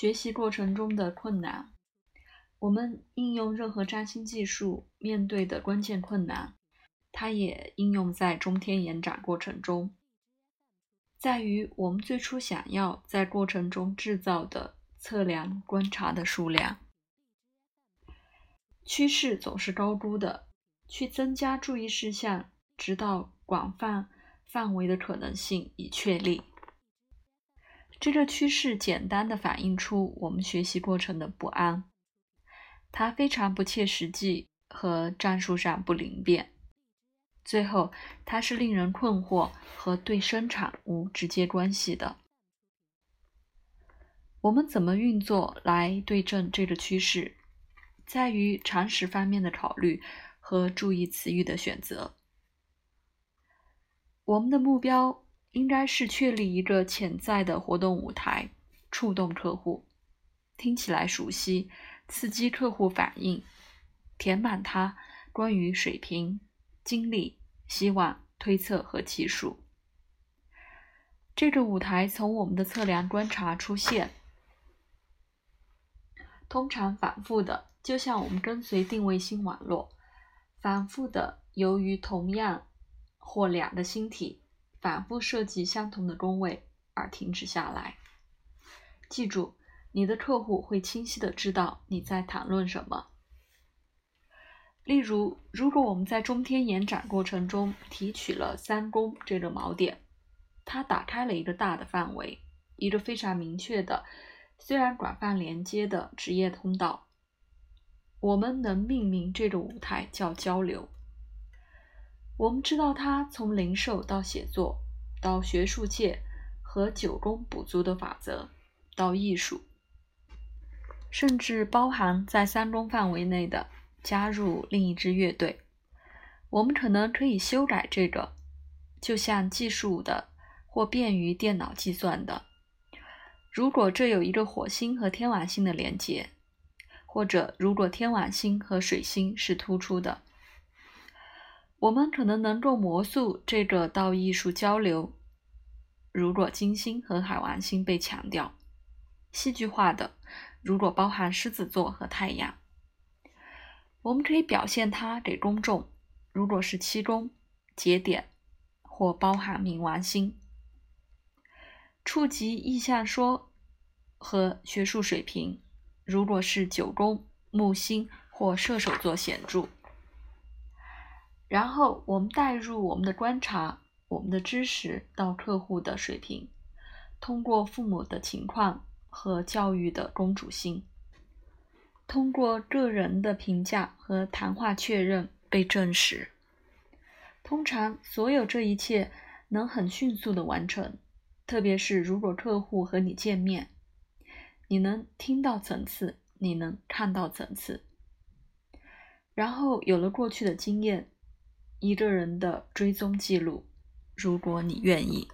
[0.00, 1.74] 学习过程中的困难。
[2.58, 6.54] 我们应用任何占星技术面对的关键困难，
[7.12, 9.94] 它也应用在中天延展过程中，
[11.18, 16.78] 在于我们最初想要在过程中制造的测量观察的数量。
[18.86, 20.48] 趋势总是高估的，
[20.88, 24.08] 去增加注意事项，直到广泛
[24.46, 26.40] 范围的可能性已确立。
[28.00, 31.84] 这个趋势简单的反映出我们学习过程的不安，
[32.90, 36.54] 它非常不切实际和战术上不灵便。
[37.44, 37.92] 最后，
[38.24, 42.16] 它是令人困惑和对生产无直接关系的。
[44.40, 47.36] 我们怎么运作来对症这个趋势，
[48.06, 50.00] 在于常识方面的考虑
[50.38, 52.16] 和注意词语的选择。
[54.24, 55.22] 我们的目标。
[55.52, 58.50] 应该是确立一个潜在的活动舞台，
[58.90, 59.88] 触动客户，
[60.56, 61.68] 听起来熟悉，
[62.06, 63.42] 刺激客户反应，
[64.16, 64.96] 填满他
[65.32, 66.40] 关于水平、
[66.84, 69.64] 经历、希望、推测和技术。
[71.34, 74.10] 这个舞台从我们的测量观察出现，
[76.48, 79.90] 通常反复的，就像我们跟随定位星网络，
[80.60, 82.66] 反复的由于同样
[83.18, 84.39] 或两个星体。
[84.80, 87.96] 反复设计相同的工位而停止下来。
[89.08, 89.54] 记住，
[89.92, 93.08] 你的客户会清晰的知道你在谈论什么。
[94.84, 100.02] 例如，如果我们在中天延展过程中提取了三宫这个锚点，
[100.64, 102.40] 它打开了一个大的范围，
[102.76, 104.04] 一个非常明确的、
[104.58, 107.06] 虽然广泛连接的职业通道。
[108.20, 110.88] 我们能命名这个舞台叫交流。
[112.40, 114.80] 我们知道，它从零售到写作，
[115.20, 116.22] 到学术界
[116.62, 118.48] 和九宫补足的法则，
[118.96, 119.60] 到艺术，
[121.10, 123.66] 甚至包含在三宫范围内的
[124.02, 125.60] 加入另一支乐队。
[126.48, 128.32] 我们可能可以修改这个，
[129.02, 130.28] 就像技术的
[130.66, 132.46] 或便于电脑计算的。
[133.50, 136.30] 如果这有一个火星和天王星的连接，
[137.04, 140.22] 或者如果天王星和水星是突出的。
[141.80, 145.16] 我们可能能够魔术这个到艺术交流。
[146.12, 148.54] 如果金星和海王星被强调，
[149.32, 150.10] 戏剧化的；
[150.60, 152.54] 如果包含狮子座和太阳，
[154.02, 155.90] 我们可以表现它给公众。
[156.32, 157.30] 如果是七宫
[157.74, 158.30] 节点
[158.82, 160.38] 或包含冥王星，
[162.04, 163.50] 触及意象说
[164.18, 165.62] 和学术水平。
[166.04, 169.66] 如果是九宫木星或射手座显著。
[171.50, 176.48] 然后我们带入我们的观察、我们的知识到客户的水平，
[177.20, 180.84] 通过父母的情况和教育的公主心，
[182.06, 186.28] 通过个人的评价和谈话确认被证实。
[187.42, 189.10] 通常，所有这一切
[189.48, 190.98] 能很迅速的完成，
[191.48, 193.70] 特别是如果客户和你见面，
[194.68, 197.82] 你能听到层次，你能看到层次，
[199.34, 201.09] 然后有了过去的经验。
[201.80, 203.64] 一个人的追踪记录，
[204.14, 205.26] 如果你愿意。